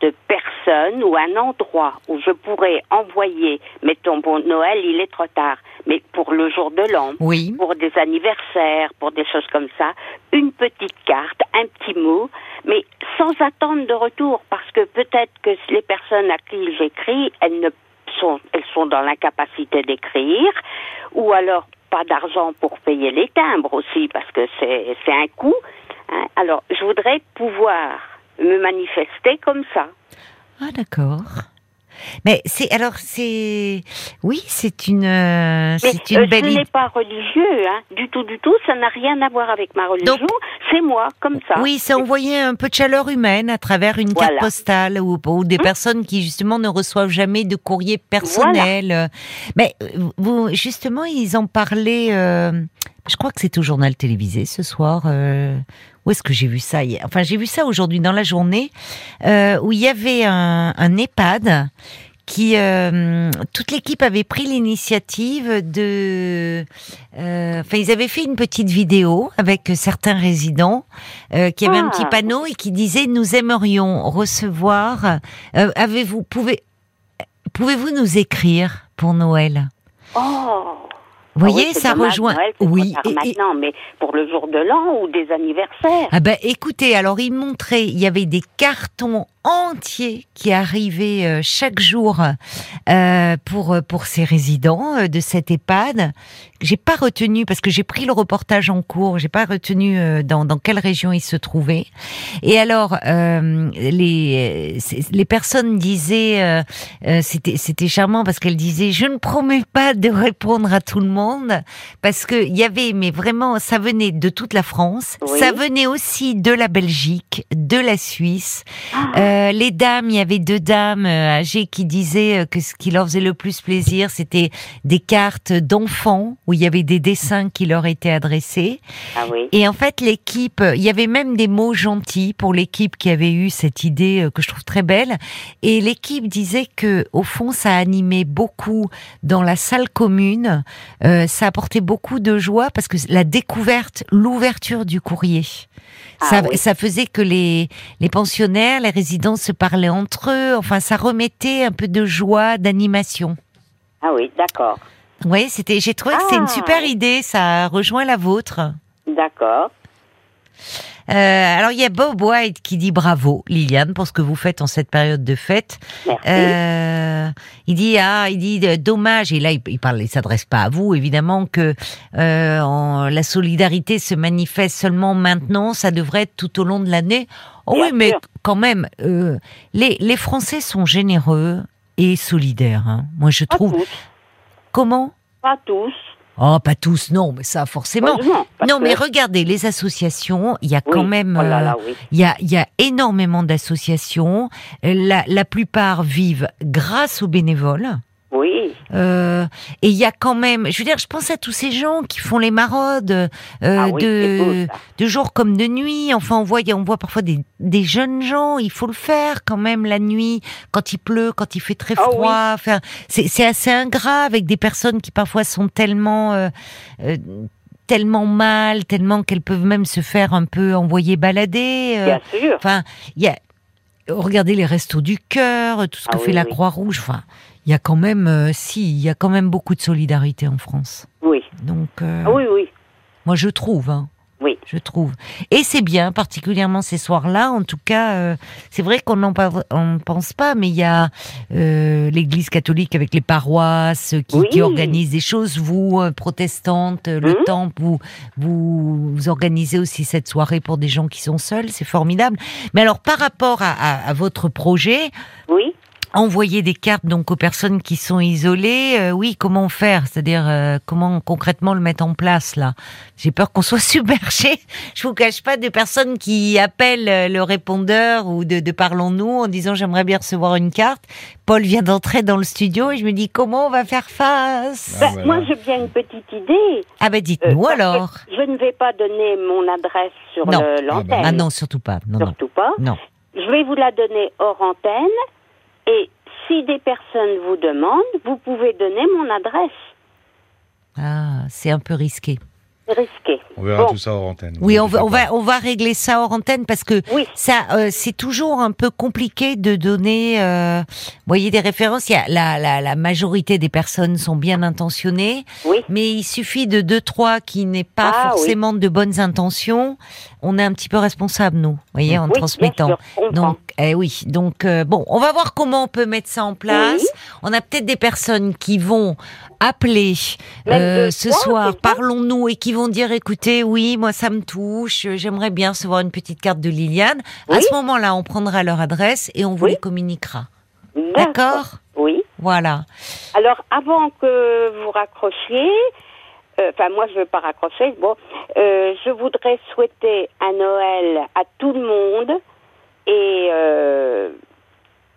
de 0.00 0.12
personnes 0.28 1.02
ou 1.02 1.16
un 1.16 1.36
endroit 1.36 1.94
où 2.08 2.18
je 2.20 2.30
pourrais 2.30 2.82
envoyer, 2.90 3.60
mettons, 3.82 4.18
bon, 4.18 4.38
Noël, 4.40 4.80
il 4.84 5.00
est 5.00 5.10
trop 5.12 5.26
tard, 5.28 5.56
mais 5.86 6.02
pour 6.12 6.32
le 6.32 6.50
jour 6.50 6.70
de 6.70 6.82
l'an, 6.92 7.12
Oui. 7.20 7.54
pour 7.58 7.74
des 7.74 7.92
anniversaires, 7.96 8.90
pour 9.00 9.12
des 9.12 9.24
choses 9.26 9.46
comme 9.52 9.68
ça, 9.78 9.92
une 10.32 10.52
petite 10.52 10.94
carte, 11.04 11.40
un 11.54 11.66
petit 11.66 11.98
mot, 11.98 12.28
mais 12.64 12.84
sans 13.16 13.30
attendre 13.40 13.86
de 13.86 13.94
retour, 13.94 14.42
parce 14.50 14.70
que 14.72 14.84
peut-être 14.84 15.32
que 15.42 15.50
les 15.70 15.82
personnes 15.82 16.30
à 16.30 16.38
qui 16.38 16.76
j'écris, 16.76 17.32
elles 17.40 17.60
ne 17.60 17.70
sont, 18.20 18.40
elles 18.52 18.64
sont 18.74 18.86
dans 18.86 19.00
l'incapacité 19.02 19.82
d'écrire, 19.82 20.52
ou 21.12 21.32
alors 21.32 21.66
pas 21.90 22.04
d'argent 22.04 22.52
pour 22.60 22.78
payer 22.80 23.10
les 23.10 23.28
timbres 23.28 23.72
aussi, 23.72 24.08
parce 24.08 24.30
que 24.32 24.46
c'est 24.60 24.96
c'est 25.04 25.12
un 25.12 25.26
coût. 25.36 25.54
hein. 26.10 26.26
Alors, 26.36 26.62
je 26.70 26.84
voudrais 26.84 27.20
pouvoir 27.34 27.98
me 28.38 28.60
manifester 28.62 29.38
comme 29.44 29.64
ça. 29.74 29.88
Ah 30.60 30.70
d'accord. 30.74 31.22
Mais 32.24 32.40
c'est 32.44 32.70
alors 32.72 32.94
c'est 32.96 33.82
oui 34.22 34.40
c'est 34.46 34.86
une 34.86 35.04
euh, 35.04 35.76
c'est 35.78 36.10
une 36.12 36.18
euh, 36.18 36.26
belle 36.28 36.44
ce 36.44 36.58
n'est 36.58 36.64
pas 36.64 36.86
religieux, 36.94 37.66
hein, 37.68 37.80
du 37.96 38.08
tout, 38.08 38.22
du 38.22 38.38
tout. 38.38 38.54
Ça 38.66 38.76
n'a 38.76 38.88
rien 38.88 39.20
à 39.20 39.28
voir 39.28 39.50
avec 39.50 39.74
ma 39.74 39.88
religion. 39.88 40.14
C'est 40.70 40.80
moi, 40.80 41.08
comme 41.18 41.40
ça. 41.48 41.60
Oui, 41.60 41.78
c'est 41.80 41.94
envoyer 41.94 42.38
un 42.38 42.54
peu 42.54 42.68
de 42.68 42.74
chaleur 42.74 43.08
humaine 43.08 43.50
à 43.50 43.58
travers 43.58 43.98
une 43.98 44.14
carte 44.14 44.28
Voilà. 44.30 44.40
postale 44.40 45.00
ou, 45.00 45.18
ou 45.26 45.44
des 45.44 45.58
personnes 45.58 46.06
qui 46.06 46.22
justement 46.22 46.60
ne 46.60 46.68
reçoivent 46.68 47.08
jamais 47.10 47.42
de 47.44 47.56
courrier 47.56 47.98
personnel. 47.98 49.10
Mais 49.56 49.74
euh, 49.82 49.86
vous 50.18 50.50
justement 50.54 51.04
ils 51.04 51.36
en 51.36 51.46
parlaient. 51.48 52.12
euh, 52.12 52.52
je 53.08 53.16
crois 53.16 53.30
que 53.32 53.40
c'est 53.40 53.58
au 53.58 53.62
journal 53.62 53.96
télévisé 53.96 54.44
ce 54.44 54.62
soir. 54.62 55.02
Où 56.08 56.10
est-ce 56.10 56.22
que 56.22 56.32
j'ai 56.32 56.46
vu 56.46 56.58
ça? 56.58 56.82
Hier 56.84 57.02
Enfin, 57.04 57.22
j'ai 57.22 57.36
vu 57.36 57.44
ça 57.44 57.66
aujourd'hui 57.66 58.00
dans 58.00 58.12
la 58.12 58.22
journée 58.22 58.72
euh, 59.26 59.60
où 59.60 59.72
il 59.72 59.78
y 59.78 59.86
avait 59.88 60.24
un, 60.24 60.72
un 60.74 60.96
EHPAD 60.96 61.68
qui 62.24 62.56
euh, 62.56 63.30
toute 63.52 63.70
l'équipe 63.70 64.00
avait 64.02 64.24
pris 64.24 64.44
l'initiative 64.44 65.62
de 65.70 66.64
euh, 67.18 67.60
enfin 67.60 67.76
ils 67.76 67.90
avaient 67.90 68.08
fait 68.08 68.24
une 68.24 68.36
petite 68.36 68.68
vidéo 68.70 69.30
avec 69.36 69.70
certains 69.74 70.14
résidents 70.14 70.84
euh, 71.34 71.50
qui 71.50 71.66
avaient 71.66 71.76
un 71.78 71.88
Ah. 71.88 71.90
petit 71.90 72.04
panneau 72.06 72.46
et 72.46 72.52
qui 72.54 72.70
disait 72.72 73.06
nous 73.06 73.34
aimerions 73.34 74.08
recevoir 74.10 75.20
avez-vous 75.54 76.22
pouvez 76.22 76.62
pouvez-vous 77.52 77.90
nous 77.96 78.16
écrire 78.18 78.88
pour 78.96 79.12
Noël? 79.14 79.68
Oh 80.14 80.74
vous 81.38 81.50
voyez 81.52 81.64
Ah 81.64 81.68
oui, 81.68 81.74
c'est 81.74 81.80
ça 81.80 81.94
dommage, 81.94 82.10
rejoint 82.12 82.34
Noël, 82.34 82.52
oui 82.60 82.94
et- 83.04 83.08
et- 83.08 83.14
maintenant, 83.14 83.54
mais 83.54 83.72
pour 84.00 84.14
le 84.14 84.28
jour 84.28 84.48
de 84.48 84.58
l'an 84.58 85.00
ou 85.02 85.08
des 85.08 85.30
anniversaires. 85.32 86.08
Ah 86.10 86.20
ben 86.20 86.36
écoutez, 86.42 86.94
alors 86.96 87.18
il 87.20 87.32
montrait, 87.32 87.84
il 87.84 87.98
y 87.98 88.06
avait 88.06 88.26
des 88.26 88.42
cartons 88.56 89.26
entiers 89.44 90.26
qui 90.34 90.52
arrivaient 90.52 91.24
euh, 91.24 91.40
chaque 91.42 91.80
jour 91.80 92.20
euh, 92.88 93.36
pour 93.44 93.76
pour 93.88 94.06
ces 94.06 94.24
résidents 94.24 94.96
euh, 94.96 95.08
de 95.08 95.20
cet 95.20 95.50
EHPAD. 95.50 96.12
J'ai 96.60 96.76
pas 96.76 96.96
retenu 96.96 97.46
parce 97.46 97.60
que 97.60 97.70
j'ai 97.70 97.84
pris 97.84 98.04
le 98.04 98.12
reportage 98.12 98.68
en 98.68 98.82
cours, 98.82 99.18
j'ai 99.18 99.28
pas 99.28 99.44
retenu 99.44 99.96
euh, 99.98 100.22
dans 100.24 100.44
dans 100.44 100.58
quelle 100.58 100.80
région 100.80 101.12
il 101.12 101.20
se 101.20 101.36
trouvait. 101.36 101.86
Et 102.42 102.58
alors 102.58 102.98
euh, 103.06 103.70
les 103.74 104.78
les 105.12 105.24
personnes 105.24 105.78
disaient 105.78 106.42
euh, 106.42 106.62
euh, 107.06 107.20
c'était 107.22 107.56
c'était 107.56 107.86
charmant 107.88 108.24
parce 108.24 108.40
qu'elles 108.40 108.56
disaient 108.56 108.90
je 108.92 109.06
ne 109.06 109.16
promets 109.18 109.62
pas 109.72 109.94
de 109.94 110.10
répondre 110.10 110.72
à 110.72 110.80
tout 110.80 111.00
le 111.00 111.08
monde 111.08 111.62
parce 112.02 112.26
que 112.26 112.44
il 112.44 112.56
y 112.56 112.64
avait 112.64 112.92
mais 112.92 113.12
vraiment 113.12 113.58
ça 113.60 113.78
venait 113.78 114.10
de 114.10 114.28
toute 114.28 114.52
la 114.52 114.64
France, 114.64 115.16
Oui. 115.22 115.38
ça 115.38 115.52
venait 115.52 115.86
aussi 115.86 116.34
de 116.34 116.50
la 116.52 116.66
Belgique, 116.68 117.46
de 117.54 117.76
la 117.76 117.96
Suisse. 117.96 118.64
Euh, 119.16 119.37
les 119.52 119.70
dames, 119.70 120.10
il 120.10 120.16
y 120.16 120.20
avait 120.20 120.38
deux 120.38 120.60
dames 120.60 121.06
euh, 121.06 121.38
âgées 121.38 121.66
qui 121.66 121.84
disaient 121.84 122.40
euh, 122.40 122.46
que 122.46 122.60
ce 122.60 122.74
qui 122.74 122.90
leur 122.90 123.06
faisait 123.06 123.20
le 123.20 123.34
plus 123.34 123.60
plaisir, 123.60 124.10
c'était 124.10 124.50
des 124.84 125.00
cartes 125.00 125.52
d'enfants 125.52 126.36
où 126.46 126.52
il 126.52 126.60
y 126.60 126.66
avait 126.66 126.82
des 126.82 127.00
dessins 127.00 127.50
qui 127.50 127.66
leur 127.66 127.86
étaient 127.86 128.10
adressés. 128.10 128.80
Ah 129.16 129.26
oui. 129.30 129.48
Et 129.52 129.66
en 129.66 129.72
fait, 129.72 130.00
l'équipe, 130.00 130.62
il 130.74 130.82
y 130.82 130.90
avait 130.90 131.06
même 131.06 131.36
des 131.36 131.48
mots 131.48 131.74
gentils 131.74 132.34
pour 132.34 132.54
l'équipe 132.54 132.96
qui 132.96 133.10
avait 133.10 133.32
eu 133.32 133.50
cette 133.50 133.84
idée 133.84 134.22
euh, 134.22 134.30
que 134.30 134.42
je 134.42 134.48
trouve 134.48 134.64
très 134.64 134.82
belle. 134.82 135.16
Et 135.62 135.80
l'équipe 135.80 136.28
disait 136.28 136.66
que, 136.76 137.06
au 137.12 137.22
fond, 137.22 137.52
ça 137.52 137.76
animait 137.76 138.24
beaucoup 138.24 138.86
dans 139.22 139.42
la 139.42 139.56
salle 139.56 139.88
commune. 139.88 140.64
Euh, 141.04 141.26
ça 141.26 141.46
apportait 141.46 141.80
beaucoup 141.80 142.20
de 142.20 142.38
joie 142.38 142.70
parce 142.70 142.88
que 142.88 142.96
la 143.08 143.24
découverte, 143.24 144.04
l'ouverture 144.10 144.84
du 144.84 145.00
courrier. 145.00 145.44
Ah 146.20 146.26
ça, 146.30 146.42
oui. 146.48 146.56
ça 146.56 146.74
faisait 146.74 147.06
que 147.06 147.22
les, 147.22 147.68
les 148.00 148.08
pensionnaires, 148.08 148.80
les 148.80 148.90
résidents 148.90 149.17
se 149.36 149.52
parlaient 149.52 149.88
entre 149.88 150.30
eux. 150.30 150.56
Enfin, 150.56 150.80
ça 150.80 150.96
remettait 150.96 151.64
un 151.64 151.72
peu 151.72 151.88
de 151.88 152.04
joie, 152.04 152.58
d'animation. 152.58 153.36
Ah 154.02 154.10
oui, 154.14 154.30
d'accord. 154.36 154.78
Oui, 155.24 155.48
c'était. 155.48 155.80
J'ai 155.80 155.94
trouvé 155.94 156.14
que 156.16 156.22
c'était 156.22 156.36
une 156.36 156.44
Ah. 156.44 156.48
super 156.48 156.84
idée. 156.84 157.22
Ça 157.22 157.66
rejoint 157.68 158.04
la 158.04 158.16
vôtre. 158.16 158.60
D'accord. 159.06 159.70
Euh, 161.10 161.58
alors 161.58 161.70
il 161.70 161.78
y 161.78 161.84
a 161.84 161.88
Bob 161.88 162.20
White 162.20 162.60
qui 162.62 162.76
dit 162.76 162.92
bravo 162.92 163.42
Liliane 163.48 163.94
pour 163.94 164.06
ce 164.06 164.12
que 164.12 164.20
vous 164.22 164.36
faites 164.36 164.60
en 164.60 164.66
cette 164.66 164.90
période 164.90 165.24
de 165.24 165.34
fête. 165.34 165.78
Euh, 166.26 167.28
il 167.66 167.74
dit 167.74 167.96
ah 167.98 168.28
il 168.30 168.38
dit 168.38 168.60
euh, 168.64 168.76
dommage 168.76 169.32
et 169.32 169.40
là 169.40 169.50
il, 169.52 169.60
il 169.66 169.78
parle 169.78 170.00
il 170.02 170.08
s'adresse 170.08 170.44
pas 170.44 170.62
à 170.64 170.68
vous 170.68 170.94
évidemment 170.94 171.46
que 171.46 171.74
euh, 172.16 172.60
en- 172.60 173.08
la 173.08 173.22
solidarité 173.22 173.98
se 173.98 174.14
manifeste 174.14 174.76
seulement 174.76 175.14
maintenant 175.14 175.72
ça 175.72 175.90
devrait 175.90 176.22
être 176.22 176.36
tout 176.36 176.60
au 176.60 176.64
long 176.64 176.80
de 176.80 176.90
l'année. 176.90 177.26
Oh 177.66 177.76
oui 177.80 177.90
mais 177.94 178.12
quand 178.42 178.56
même 178.56 178.86
euh, 179.00 179.38
les 179.74 179.96
les 180.00 180.16
Français 180.16 180.60
sont 180.60 180.84
généreux 180.86 181.62
et 181.96 182.16
solidaires. 182.16 182.84
Hein. 182.86 183.06
Moi 183.18 183.30
je 183.30 183.44
Pas 183.44 183.56
trouve 183.56 183.72
tous. 183.76 183.88
comment? 184.72 185.12
Pas 185.42 185.56
tous. 185.64 185.92
Oh 186.40 186.58
pas 186.62 186.74
tous 186.74 187.10
non 187.10 187.32
mais 187.36 187.42
ça 187.42 187.66
forcément. 187.66 188.18
Non 188.68 188.80
mais 188.80 188.94
regardez 188.94 189.44
les 189.44 189.66
associations 189.66 190.56
il 190.62 190.70
y 190.70 190.76
a 190.76 190.80
Oui, 190.86 190.92
quand 190.92 191.04
même 191.04 191.36
Oh 191.38 191.42
là 191.42 191.60
euh, 191.60 191.64
là, 191.64 191.76
oui. 191.86 191.94
il 192.12 192.18
y 192.18 192.24
a, 192.24 192.36
il 192.40 192.50
y 192.50 192.56
a 192.56 192.66
énormément 192.78 193.42
d'associations. 193.42 194.48
La, 194.82 195.24
la 195.26 195.44
plupart 195.44 196.02
vivent 196.02 196.48
grâce 196.62 197.22
aux 197.22 197.28
bénévoles. 197.28 197.98
Oui. 198.38 198.72
Euh, 198.94 199.44
et 199.82 199.88
il 199.88 199.96
y 199.96 200.04
a 200.04 200.12
quand 200.12 200.34
même, 200.34 200.70
je 200.70 200.78
veux 200.78 200.84
dire, 200.84 200.98
je 200.98 201.06
pense 201.06 201.30
à 201.30 201.36
tous 201.36 201.52
ces 201.52 201.72
gens 201.72 202.02
qui 202.02 202.20
font 202.20 202.38
les 202.38 202.50
maraudes 202.50 203.10
euh, 203.10 203.28
Ah 203.62 203.88
oui, 203.88 204.00
c'est 204.00 204.38
beau, 204.38 204.72
de, 204.98 205.06
jour 205.06 205.32
comme 205.32 205.56
de 205.56 205.66
nuit. 205.66 206.14
Enfin, 206.14 206.38
on 206.38 206.44
voit, 206.44 206.60
on 206.72 206.84
voit 206.84 206.98
parfois 206.98 207.22
des, 207.22 207.40
des 207.60 207.84
jeunes 207.84 208.22
gens. 208.22 208.58
Il 208.58 208.70
faut 208.70 208.86
le 208.86 208.92
faire 208.92 209.44
quand 209.44 209.56
même 209.56 209.84
la 209.84 209.98
nuit, 209.98 210.40
quand 210.70 210.92
il 210.92 210.98
pleut, 210.98 211.32
quand 211.32 211.56
il 211.56 211.60
fait 211.60 211.74
très 211.74 211.94
Ah 211.96 212.02
froid. 212.02 212.50
Enfin, 212.54 212.80
c'est 213.08 213.44
assez 213.44 213.70
ingrat 213.70 214.22
avec 214.22 214.46
des 214.46 214.56
personnes 214.56 215.00
qui 215.00 215.10
parfois 215.10 215.44
sont 215.44 215.68
tellement 215.68 216.34
euh, 216.34 216.48
euh, 217.02 217.16
tellement 217.86 218.26
mal, 218.26 218.84
tellement 218.84 219.22
qu'elles 219.22 219.40
peuvent 219.40 219.64
même 219.64 219.86
se 219.86 220.00
faire 220.00 220.34
un 220.34 220.44
peu 220.44 220.74
envoyer 220.74 221.16
balader. 221.16 221.94
Bien 222.04 222.20
sûr. 222.38 222.54
Enfin, 222.56 222.82
il 223.16 223.22
y 223.24 223.28
a 223.28 223.36
regardez 224.10 224.54
les 224.54 224.66
restos 224.66 225.00
du 225.00 225.18
cœur, 225.18 225.88
tout 225.88 226.00
ce 226.00 226.08
que 226.08 226.16
Ah 226.16 226.18
fait 226.18 226.32
la. 226.32 226.44
Croix-Rouge. 226.44 226.98
Enfin, 227.00 227.22
il 227.68 227.70
y 227.70 227.74
a 227.74 227.78
quand 227.78 227.96
même, 227.96 228.26
euh, 228.26 228.50
si, 228.54 228.90
il 228.90 228.98
y 228.98 229.10
a 229.10 229.14
quand 229.14 229.28
même 229.28 229.50
beaucoup 229.50 229.74
de 229.74 229.82
solidarité 229.82 230.48
en 230.48 230.56
France. 230.56 231.06
Oui. 231.20 231.42
Donc, 231.62 231.90
euh, 232.00 232.24
Ah 232.26 232.30
oui, 232.32 232.44
oui. 232.50 232.66
moi 233.26 233.36
je 233.36 233.50
trouve. 233.50 233.90
Hein. 233.90 234.08
Oui. 234.40 234.56
je 234.66 234.78
trouve. 234.78 235.12
Et 235.50 235.64
c'est 235.64 235.82
bien, 235.82 236.12
particulièrement 236.12 236.80
ces 236.80 236.96
soirs-là. 236.96 237.50
En 237.50 237.62
tout 237.64 237.76
cas, 237.84 238.12
euh, 238.14 238.36
c'est 238.70 238.82
vrai 238.82 239.00
qu'on 239.04 239.16
n'en 239.16 239.32
pense 239.32 240.32
pas, 240.32 240.54
mais 240.54 240.68
il 240.68 240.76
y 240.76 240.84
a 240.84 241.08
euh, 241.52 242.08
l'Église 242.10 242.48
catholique 242.48 242.94
avec 242.94 243.12
les 243.12 243.20
paroisses 243.20 244.14
qui, 244.28 244.40
qui 244.48 244.62
organisent 244.62 245.10
des 245.10 245.18
choses. 245.20 245.58
Vous, 245.58 246.00
euh, 246.00 246.12
protestantes, 246.12 247.08
le 247.08 247.30
Mhm. 247.30 247.44
temple, 247.46 247.82
vous, 247.82 247.98
vous, 248.36 249.12
vous 249.16 249.28
organisez 249.28 249.78
aussi 249.80 250.04
cette 250.04 250.28
soirée 250.28 250.60
pour 250.60 250.78
des 250.78 250.88
gens 250.88 251.08
qui 251.08 251.20
sont 251.20 251.38
seuls. 251.38 251.68
C'est 251.70 251.84
formidable. 251.84 252.36
Mais 252.74 252.82
alors, 252.82 253.00
par 253.00 253.18
rapport 253.18 253.60
à, 253.62 253.72
à- 253.72 254.08
à 254.08 254.12
votre 254.12 254.48
projet, 254.48 255.10
Oui. 255.48 255.74
Envoyer 256.14 256.62
des 256.62 256.74
cartes 256.74 257.04
donc 257.06 257.30
aux 257.30 257.36
personnes 257.36 257.82
qui 257.82 257.96
sont 257.96 258.20
isolées, 258.20 258.96
euh, 258.98 259.10
oui, 259.10 259.36
comment 259.36 259.68
faire? 259.68 260.06
C'est-à-dire 260.06 260.44
euh, 260.48 260.78
comment 260.86 261.20
concrètement 261.20 261.74
le 261.74 261.80
mettre 261.80 262.04
en 262.04 262.14
place 262.14 262.56
là? 262.56 262.74
J'ai 263.16 263.30
peur 263.30 263.52
qu'on 263.52 263.62
soit 263.62 263.78
submergé. 263.92 264.60
Je 264.94 265.06
vous 265.06 265.14
cache 265.14 265.42
pas 265.42 265.56
de 265.56 265.68
personnes 265.68 266.18
qui 266.18 266.58
appellent 266.58 267.08
euh, 267.08 267.28
le 267.28 267.42
répondeur 267.42 268.26
ou 268.26 268.44
de, 268.44 268.60
de 268.60 268.72
parlons-nous 268.72 269.28
en 269.40 269.48
disant 269.48 269.74
j'aimerais 269.74 270.04
bien 270.04 270.18
recevoir 270.18 270.56
une 270.56 270.70
carte. 270.70 271.04
Paul 271.46 271.62
vient 271.62 271.82
d'entrer 271.82 272.22
dans 272.22 272.36
le 272.36 272.44
studio 272.44 272.90
et 272.90 272.96
je 272.98 273.04
me 273.04 273.12
dis 273.12 273.28
comment 273.28 273.66
on 273.66 273.70
va 273.70 273.84
faire 273.84 274.08
face? 274.10 274.98
Ah, 275.00 275.06
Ben, 275.06 275.12
voilà. 275.12 275.26
Moi, 275.26 275.44
j'ai 275.48 275.54
bien 275.56 275.76
une 275.80 275.88
petite 275.88 276.30
idée. 276.32 276.84
Ah 277.00 277.10
ben 277.10 277.18
Euh, 277.18 277.20
dites-nous 277.20 277.62
que 277.62 277.72
alors. 277.72 278.10
Je 278.30 278.42
ne 278.42 278.56
vais 278.58 278.72
pas 278.72 278.92
donner 278.92 279.36
mon 279.36 279.62
adresse 279.72 280.12
sur 280.34 280.46
le- 280.46 280.54
Ah, 280.56 280.60
bah, 280.60 280.82
l'antenne. 280.82 281.22
Ah 281.24 281.32
non 281.32 281.50
surtout 281.50 281.80
pas. 281.80 281.98
Non 282.06 282.18
non 282.18 282.26
Surtout 282.26 282.48
pas. 282.48 282.72
non. 282.78 282.96
Je 283.34 283.48
vais 283.50 283.62
vous 283.62 283.74
la 283.74 283.92
donner 283.92 284.30
hors 284.38 284.60
antenne. 284.60 285.06
Et 285.88 286.10
si 286.46 286.62
des 286.64 286.78
personnes 286.78 287.38
vous 287.46 287.56
demandent, 287.56 288.02
vous 288.24 288.36
pouvez 288.36 288.72
donner 288.74 289.06
mon 289.16 289.28
adresse. 289.30 289.70
Ah 290.96 291.46
c'est 291.48 291.70
un 291.70 291.78
peu 291.78 291.94
risqué. 291.94 292.38
Risqué. 292.88 293.40
On 293.56 293.62
verra 293.62 293.84
Bon. 293.84 293.90
tout 293.90 293.98
ça 293.98 294.12
hors 294.14 294.24
antenne. 294.24 294.56
Oui, 294.60 294.80
on 294.80 294.86
va, 294.86 295.04
on 295.04 295.08
va, 295.08 295.34
on 295.34 295.40
va 295.42 295.58
régler 295.58 295.92
ça 295.94 296.22
hors 296.22 296.32
antenne 296.32 296.64
parce 296.64 296.84
que 296.84 297.02
Oui. 297.12 297.26
ça, 297.34 297.66
euh, 297.72 297.88
c'est 297.90 298.12
toujours 298.16 298.60
un 298.60 298.72
peu 298.72 298.90
compliqué 298.90 299.56
de 299.56 299.76
donner, 299.76 300.40
euh, 300.40 300.80
vous 300.88 301.22
voyez, 301.26 301.50
des 301.50 301.60
références. 301.60 302.08
Il 302.08 302.12
y 302.12 302.16
a 302.16 302.24
la, 302.28 302.58
la, 302.58 302.80
la 302.80 302.96
majorité 302.96 303.58
des 303.58 303.68
personnes 303.68 304.16
sont 304.16 304.36
bien 304.36 304.62
intentionnées, 304.62 305.44
Oui. 305.66 305.78
mais 305.88 306.10
il 306.10 306.22
suffit 306.24 306.66
de 306.66 306.80
deux 306.80 307.00
trois 307.00 307.40
qui 307.40 307.66
n'aient 307.66 307.84
pas 307.84 308.12
Ah, 308.14 308.30
forcément 308.30 308.72
de 308.72 308.88
bonnes 308.88 309.20
intentions. 309.20 309.98
On 310.40 310.56
est 310.58 310.64
un 310.64 310.72
petit 310.72 310.88
peu 310.88 310.98
responsable, 310.98 311.58
nous, 311.58 311.72
vous 311.72 311.78
voyez, 311.92 312.16
en 312.18 312.24
Oui, 312.24 312.30
bien 312.30 312.38
transmettant. 312.40 312.86
sûr. 312.86 313.32
Donc, 313.32 313.58
eh 313.76 313.94
oui. 313.94 314.20
Donc, 314.26 314.64
euh, 314.64 314.84
bon, 314.84 315.04
on 315.08 315.18
va 315.18 315.32
voir 315.32 315.52
comment 315.52 315.84
on 315.84 315.88
peut 315.88 316.06
mettre 316.06 316.28
ça 316.28 316.44
en 316.44 316.54
place. 316.54 317.00
Oui. 317.02 317.06
On 317.42 317.52
a 317.52 317.60
peut-être 317.60 317.84
des 317.86 317.96
personnes 317.96 318.54
qui 318.56 318.78
vont 318.78 319.16
appeler 319.60 320.14
euh, 320.68 321.10
ce 321.10 321.28
fois, 321.28 321.38
soir, 321.38 321.72
parlons-nous, 321.82 322.48
et 322.48 322.56
qui 322.56 322.72
vont 322.72 322.88
dire, 322.88 323.12
écoutez, 323.12 323.62
oui, 323.62 323.96
moi 323.96 324.12
ça 324.12 324.30
me 324.30 324.42
touche, 324.42 325.06
j'aimerais 325.16 325.50
bien 325.50 325.70
recevoir 325.70 326.00
une 326.00 326.10
petite 326.10 326.40
carte 326.40 326.60
de 326.60 326.68
Liliane. 326.70 327.20
À 327.50 327.60
ce 327.60 327.72
moment-là, 327.74 328.14
on 328.14 328.22
prendra 328.22 328.62
leur 328.62 328.80
adresse 328.80 329.30
et 329.34 329.44
on 329.44 329.54
vous 329.54 329.64
Oui. 329.66 329.70
les 329.72 329.76
communiquera. 329.76 330.44
D'accord 331.14 331.78
Oui. 331.96 332.22
Voilà. 332.38 332.84
Alors, 333.34 333.64
avant 333.70 334.10
que 334.10 334.82
vous 334.84 334.90
raccrochiez, 334.90 335.70
euh, 336.60 336.70
enfin, 336.74 336.88
moi, 336.90 337.06
je 337.08 337.14
ne 337.14 337.18
veux 337.20 337.26
pas 337.26 337.40
raccrocher. 337.40 337.94
Bon, 338.00 338.14
euh, 338.56 338.94
je 339.04 339.10
voudrais 339.10 339.58
souhaiter 339.74 340.28
un 340.40 340.52
Noël 340.52 341.26
à 341.34 341.42
tout 341.58 341.72
le 341.72 341.80
monde 341.80 342.40
et 343.06 343.48
euh, 343.52 344.30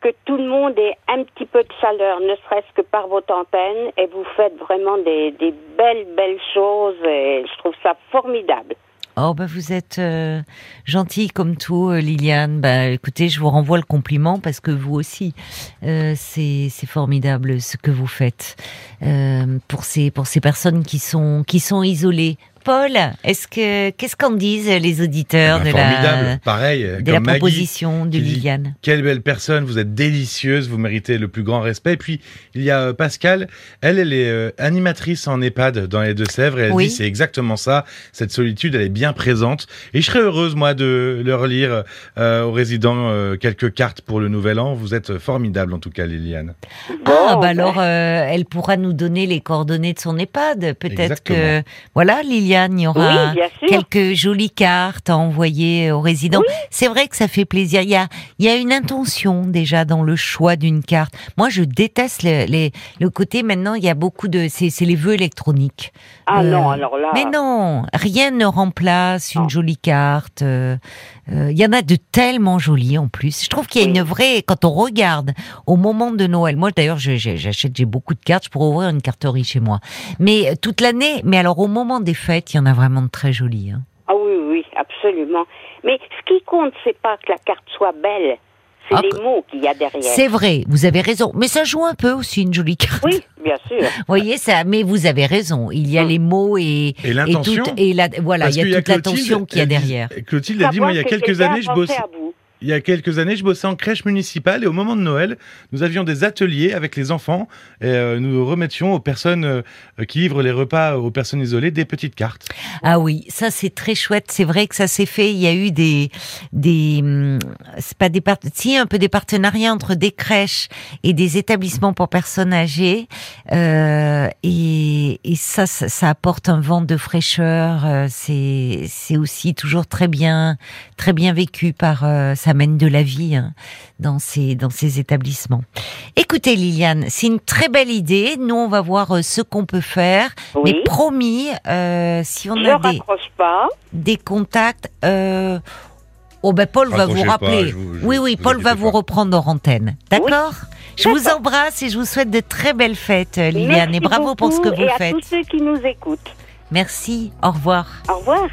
que 0.01 0.09
tout 0.25 0.37
le 0.37 0.47
monde 0.47 0.77
ait 0.77 0.97
un 1.07 1.23
petit 1.23 1.45
peu 1.45 1.63
de 1.63 1.71
chaleur, 1.79 2.19
ne 2.19 2.35
serait-ce 2.35 2.73
que 2.75 2.81
par 2.81 3.07
votre 3.07 3.33
antenne. 3.33 3.91
Et 3.97 4.07
vous 4.07 4.25
faites 4.35 4.57
vraiment 4.57 4.97
des, 4.97 5.33
belles, 5.77 6.07
belles 6.15 6.39
choses 6.53 6.97
et 7.05 7.45
je 7.45 7.57
trouve 7.59 7.75
ça 7.83 7.95
formidable. 8.11 8.75
Oh, 9.17 9.33
bah 9.33 9.45
vous 9.45 9.73
êtes 9.73 9.99
euh, 9.99 10.41
gentille 10.85 11.27
comme 11.27 11.57
tout, 11.57 11.89
euh, 11.89 11.99
Liliane. 11.99 12.61
Bah 12.61 12.87
écoutez, 12.87 13.27
je 13.27 13.41
vous 13.41 13.49
renvoie 13.49 13.77
le 13.77 13.83
compliment 13.83 14.39
parce 14.39 14.61
que 14.61 14.71
vous 14.71 14.95
aussi, 14.95 15.33
euh, 15.83 16.13
c'est 16.15 16.69
c'est 16.69 16.87
formidable 16.87 17.59
ce 17.59 17.75
que 17.75 17.91
vous 17.91 18.07
faites 18.07 18.55
euh, 19.03 19.59
pour 19.67 19.83
ces 19.83 20.11
pour 20.11 20.27
ces 20.27 20.39
personnes 20.39 20.83
qui 20.83 20.97
sont 20.97 21.43
qui 21.45 21.59
sont 21.59 21.83
isolées. 21.83 22.37
Paul, 22.63 22.91
est-ce 23.23 23.47
que 23.47 23.89
qu'est-ce 23.91 24.15
qu'en 24.15 24.31
disent 24.31 24.69
les 24.69 25.01
auditeurs 25.01 25.61
Eh 25.61 25.71
ben, 25.71 25.71
de 25.73 25.77
formidable. 25.77 26.27
la 26.27 26.37
Pareil, 26.37 26.83
de 26.83 26.95
comme 27.03 27.13
la 27.13 27.19
Maggie, 27.19 27.39
proposition 27.39 28.05
de 28.05 28.11
dit, 28.11 28.21
Liliane 28.21 28.75
Quelle 28.81 29.01
belle 29.01 29.21
personne, 29.21 29.63
vous 29.63 29.77
êtes 29.79 29.93
délicieuse, 29.93 30.69
vous 30.69 30.77
méritez 30.77 31.17
le 31.17 31.27
plus 31.27 31.43
grand 31.43 31.61
respect. 31.61 31.93
Et 31.93 31.97
puis, 31.97 32.21
il 32.55 32.61
y 32.63 32.71
a 32.71 32.79
euh, 32.81 32.93
Pascal, 32.93 33.47
elle, 33.81 33.99
elle 33.99 34.13
est 34.13 34.29
euh, 34.29 34.51
animatrice 34.57 35.27
en 35.27 35.41
EHPAD 35.41 35.87
dans 35.87 36.01
les 36.01 36.13
Deux-Sèvres, 36.13 36.59
et 36.59 36.63
elle 36.63 36.71
Oui. 36.73 36.85
dit 36.87 36.91
c'est 36.91 37.05
exactement 37.05 37.55
ça, 37.57 37.85
cette 38.11 38.31
solitude, 38.31 38.75
elle 38.75 38.81
est 38.81 38.89
bien 38.89 39.13
présente. 39.13 39.67
Et 39.93 40.01
je 40.01 40.05
serais 40.07 40.19
heureuse, 40.19 40.55
moi, 40.55 40.73
de 40.73 41.21
leur 41.25 41.47
lire 41.47 41.83
euh, 42.17 42.43
aux 42.43 42.51
résidents 42.51 43.09
euh, 43.09 43.35
quelques 43.37 43.73
cartes 43.73 44.01
pour 44.01 44.19
le 44.19 44.27
Nouvel 44.29 44.59
An. 44.59 44.73
Vous 44.73 44.93
êtes 44.93 45.17
formidable, 45.17 45.73
en 45.73 45.79
tout 45.79 45.89
cas, 45.89 46.05
Liliane. 46.05 46.53
Ah, 47.05 47.35
bah 47.35 47.37
ben, 47.41 47.47
alors, 47.59 47.75
euh, 47.77 48.25
elle 48.29 48.45
pourra 48.45 48.77
nous 48.77 48.93
donner 48.93 49.25
les 49.25 49.41
coordonnées 49.41 49.93
de 49.93 49.99
son 49.99 50.17
EHPAD. 50.17 50.73
Peut-être 50.79 51.23
que, 51.23 51.61
voilà, 51.93 52.21
Liliane, 52.23 52.50
il 52.51 52.79
y 52.81 52.87
aura 52.87 53.33
Oui, 53.33 53.67
quelques 53.67 54.13
jolies 54.15 54.49
cartes 54.49 55.09
à 55.09 55.17
envoyer 55.17 55.91
aux 55.91 56.01
résidents. 56.01 56.41
C'est 56.69 56.87
vrai 56.87 57.07
que 57.07 57.15
ça 57.15 57.27
fait 57.27 57.45
plaisir. 57.45 57.81
Il 57.81 57.89
y 57.89 57.95
a, 57.95 58.07
il 58.39 58.45
y 58.45 58.49
a 58.49 58.55
une 58.55 58.71
intention 58.73 59.45
déjà 59.45 59.85
dans 59.85 60.03
le 60.03 60.15
choix 60.15 60.55
d'une 60.55 60.83
carte. 60.83 61.13
Moi, 61.37 61.49
je 61.49 61.63
déteste 61.63 62.23
les, 62.23 62.45
les- 62.47 62.71
le 62.99 63.09
côté 63.09 63.43
maintenant. 63.43 63.73
Il 63.75 63.83
y 63.83 63.89
a 63.89 63.93
beaucoup 63.95 64.27
de, 64.27 64.47
c'est 64.49 64.69
les 64.81 64.95
vœux 64.95 65.13
électroniques. 65.13 65.93
Ah 66.27 66.41
Euh, 66.41 66.51
non, 66.51 66.69
alors 66.69 66.97
là. 66.97 67.09
Mais 67.13 67.25
non, 67.25 67.83
rien 67.93 68.31
ne 68.31 68.45
remplace 68.45 69.35
une 69.35 69.41
Non. 69.43 69.49
jolie 69.49 69.77
carte. 69.77 70.41
euh, 70.41 70.77
euh, 71.31 71.51
Il 71.51 71.57
y 71.57 71.65
en 71.65 71.71
a 71.73 71.81
de 71.81 71.95
tellement 71.95 72.57
jolies 72.59 72.97
en 72.97 73.07
plus. 73.07 73.43
Je 73.43 73.49
trouve 73.49 73.67
qu'il 73.67 73.81
y 73.81 73.83
a 73.83 73.87
Oui. 73.87 73.97
une 73.97 74.03
vraie. 74.03 74.41
Quand 74.43 74.65
on 74.65 74.71
regarde 74.71 75.31
au 75.67 75.75
moment 75.75 76.11
de 76.11 76.25
Noël, 76.27 76.55
moi 76.57 76.71
d'ailleurs, 76.75 76.97
j'achète, 76.97 77.75
j'ai 77.75 77.85
beaucoup 77.85 78.13
de 78.13 78.19
cartes. 78.19 78.45
Je 78.45 78.49
pourrais 78.49 78.67
ouvrir 78.67 78.89
une 78.89 79.01
carterie 79.01 79.43
chez 79.43 79.59
moi. 79.59 79.79
Mais 80.19 80.49
euh, 80.49 80.53
toute 80.59 80.81
l'année. 80.81 81.21
Mais 81.23 81.37
alors 81.37 81.59
au 81.59 81.67
moment 81.67 81.99
des 81.99 82.13
fêtes, 82.13 82.40
il 82.53 82.57
y 82.57 82.59
en 82.59 82.65
a 82.65 82.73
vraiment 82.73 83.01
de 83.01 83.09
très 83.09 83.33
jolies. 83.33 83.71
hein. 83.75 83.81
Ah 84.07 84.13
oui, 84.15 84.33
oui, 84.49 84.65
absolument. 84.75 85.45
Mais 85.83 85.97
ce 86.19 86.33
qui 86.33 86.43
compte, 86.43 86.73
c'est 86.83 86.97
pas 87.01 87.17
que 87.17 87.31
la 87.31 87.37
carte 87.37 87.63
soit 87.77 87.93
belle, 87.93 88.37
c'est 88.89 88.95
Ah, 88.97 89.01
les 89.01 89.21
mots 89.23 89.45
qu'il 89.49 89.61
y 89.63 89.67
a 89.67 89.73
derrière. 89.73 90.01
C'est 90.03 90.27
vrai, 90.27 90.63
vous 90.67 90.85
avez 90.85 90.99
raison. 91.01 91.31
Mais 91.35 91.47
ça 91.47 91.63
joue 91.63 91.85
un 91.85 91.93
peu 91.95 92.11
aussi 92.11 92.41
une 92.41 92.53
jolie 92.53 92.75
carte. 92.75 93.03
Oui, 93.05 93.21
bien 93.43 93.55
sûr. 93.67 93.77
Vous 93.99 94.03
voyez 94.07 94.37
ça, 94.37 94.63
mais 94.65 94.83
vous 94.83 95.05
avez 95.05 95.25
raison. 95.27 95.71
Il 95.71 95.89
y 95.89 95.97
a 95.97 96.03
Mm. 96.03 96.07
les 96.09 96.19
mots 96.19 96.57
et 96.57 96.95
Et 97.03 97.13
l'intention. 97.13 97.63
tout- 97.63 97.71
et 97.77 97.93
la, 97.93 98.09
voilà, 98.21 98.49
il 98.49 98.57
y 98.57 98.61
qu'il 98.63 98.73
a 98.73 98.77
toute 98.77 98.85
Clotilde, 98.85 99.05
l'attention 99.17 99.45
qu'il 99.45 99.59
y 99.59 99.61
a 99.61 99.65
derrière. 99.65 100.09
Clotilde 100.27 100.61
a 100.63 100.69
dit, 100.69 100.79
moi, 100.79 100.91
il 100.91 100.97
y 100.97 100.99
a 100.99 101.03
quelques 101.03 101.39
années, 101.41 101.61
je 101.61 101.71
bossais. 101.71 101.93
Il 102.61 102.67
y 102.67 102.73
a 102.73 102.81
quelques 102.81 103.17
années, 103.17 103.35
je 103.35 103.43
bossais 103.43 103.65
en 103.67 103.75
crèche 103.75 104.05
municipale 104.05 104.63
et 104.63 104.67
au 104.67 104.71
moment 104.71 104.95
de 104.95 105.01
Noël, 105.01 105.37
nous 105.71 105.81
avions 105.81 106.03
des 106.03 106.23
ateliers 106.23 106.73
avec 106.73 106.95
les 106.95 107.11
enfants 107.11 107.47
et 107.81 107.87
euh, 107.87 108.19
nous 108.19 108.45
remettions 108.45 108.93
aux 108.93 108.99
personnes 108.99 109.45
euh, 109.45 109.61
qui 110.07 110.19
livrent 110.19 110.43
les 110.43 110.51
repas 110.51 110.97
aux 110.97 111.09
personnes 111.09 111.41
isolées 111.41 111.71
des 111.71 111.85
petites 111.85 112.13
cartes. 112.13 112.47
Ah 112.83 112.99
oui, 112.99 113.25
ça 113.29 113.49
c'est 113.49 113.73
très 113.73 113.95
chouette. 113.95 114.25
C'est 114.29 114.43
vrai 114.43 114.67
que 114.67 114.75
ça 114.75 114.87
s'est 114.87 115.07
fait. 115.07 115.31
Il 115.31 115.39
y 115.39 115.47
a 115.47 115.53
eu 115.53 115.71
des 115.71 116.11
des 116.53 116.99
hum, 117.01 117.39
c'est 117.79 117.97
pas 117.97 118.09
des 118.09 118.21
si 118.53 118.77
un 118.77 118.85
peu 118.85 118.99
des 118.99 119.09
partenariats 119.09 119.73
entre 119.73 119.95
des 119.95 120.11
crèches 120.11 120.67
et 121.03 121.13
des 121.13 121.37
établissements 121.37 121.93
pour 121.93 122.09
personnes 122.09 122.53
âgées. 122.53 123.07
Euh, 123.51 124.27
et, 124.43 125.19
et 125.23 125.35
ça, 125.35 125.65
ça 125.65 125.89
ça 125.89 126.09
apporte 126.09 126.47
un 126.49 126.59
vent 126.59 126.81
de 126.81 126.97
fraîcheur. 126.97 127.85
euh, 127.85 128.07
C'est 128.09 128.85
c'est 128.87 129.17
aussi 129.17 129.55
toujours 129.55 129.87
très 129.87 130.07
bien 130.07 130.57
très 130.97 131.13
bien 131.13 131.33
vécu 131.33 131.73
par 131.73 132.03
euh, 132.03 132.35
ça 132.51 132.53
mène 132.53 132.77
de 132.77 132.87
la 132.87 133.01
vie 133.01 133.37
hein, 133.37 133.53
dans 134.01 134.19
ces 134.19 134.55
dans 134.55 134.69
ces 134.69 134.99
établissements. 134.99 135.61
Écoutez 136.17 136.57
Liliane, 136.57 137.05
c'est 137.07 137.27
une 137.27 137.39
très 137.39 137.69
belle 137.69 137.89
idée. 137.89 138.35
Nous 138.37 138.53
on 138.55 138.67
va 138.67 138.81
voir 138.81 139.15
euh, 139.15 139.21
ce 139.21 139.41
qu'on 139.41 139.63
peut 139.65 139.79
faire. 139.79 140.31
Oui. 140.55 140.61
Mais 140.65 140.83
promis, 140.83 141.47
euh, 141.65 142.21
si 142.25 142.49
on 142.51 142.55
Je 142.57 142.61
a 142.69 142.77
des, 142.79 142.97
raccroche 142.99 143.31
pas. 143.37 143.69
des 143.93 144.17
contacts, 144.17 144.91
euh, 145.05 145.59
oh 146.43 146.51
ben 146.51 146.67
Paul 146.67 146.89
va 146.89 147.05
vous 147.05 147.23
pas, 147.23 147.31
rappeler. 147.31 147.69
je 147.69 147.75
vous- 147.77 147.99
je- 147.99 148.05
oui, 148.05 148.17
oui, 148.17 148.35
vous 148.37 148.43
Paul 148.43 148.61
va 148.61 148.73
vous 148.73 148.91
reprendre 148.91 149.47
en 149.47 149.51
antenne. 149.51 149.95
D'accord? 150.09 150.51
Je 150.97 151.07
vous 151.07 151.29
embrasse 151.29 151.81
et 151.83 151.89
je 151.89 151.97
vous 151.97 152.05
souhaite 152.05 152.31
de 152.31 152.41
très 152.41 152.73
belles 152.73 152.97
fêtes, 152.97 153.37
Liliane, 153.37 153.91
Merci 153.91 153.95
et 153.95 153.99
bravo 154.01 154.35
pour 154.35 154.51
ce 154.51 154.59
que 154.59 154.67
vous 154.67 154.81
et 154.81 154.89
à 154.91 154.97
faites. 154.97 155.13
tous 155.13 155.21
ceux 155.25 155.43
qui 155.43 155.61
nous 155.61 155.77
écoutent. 155.85 156.35
Merci, 156.69 157.31
au 157.41 157.51
revoir. 157.51 157.85
Au 158.09 158.17
revoir. 158.17 158.49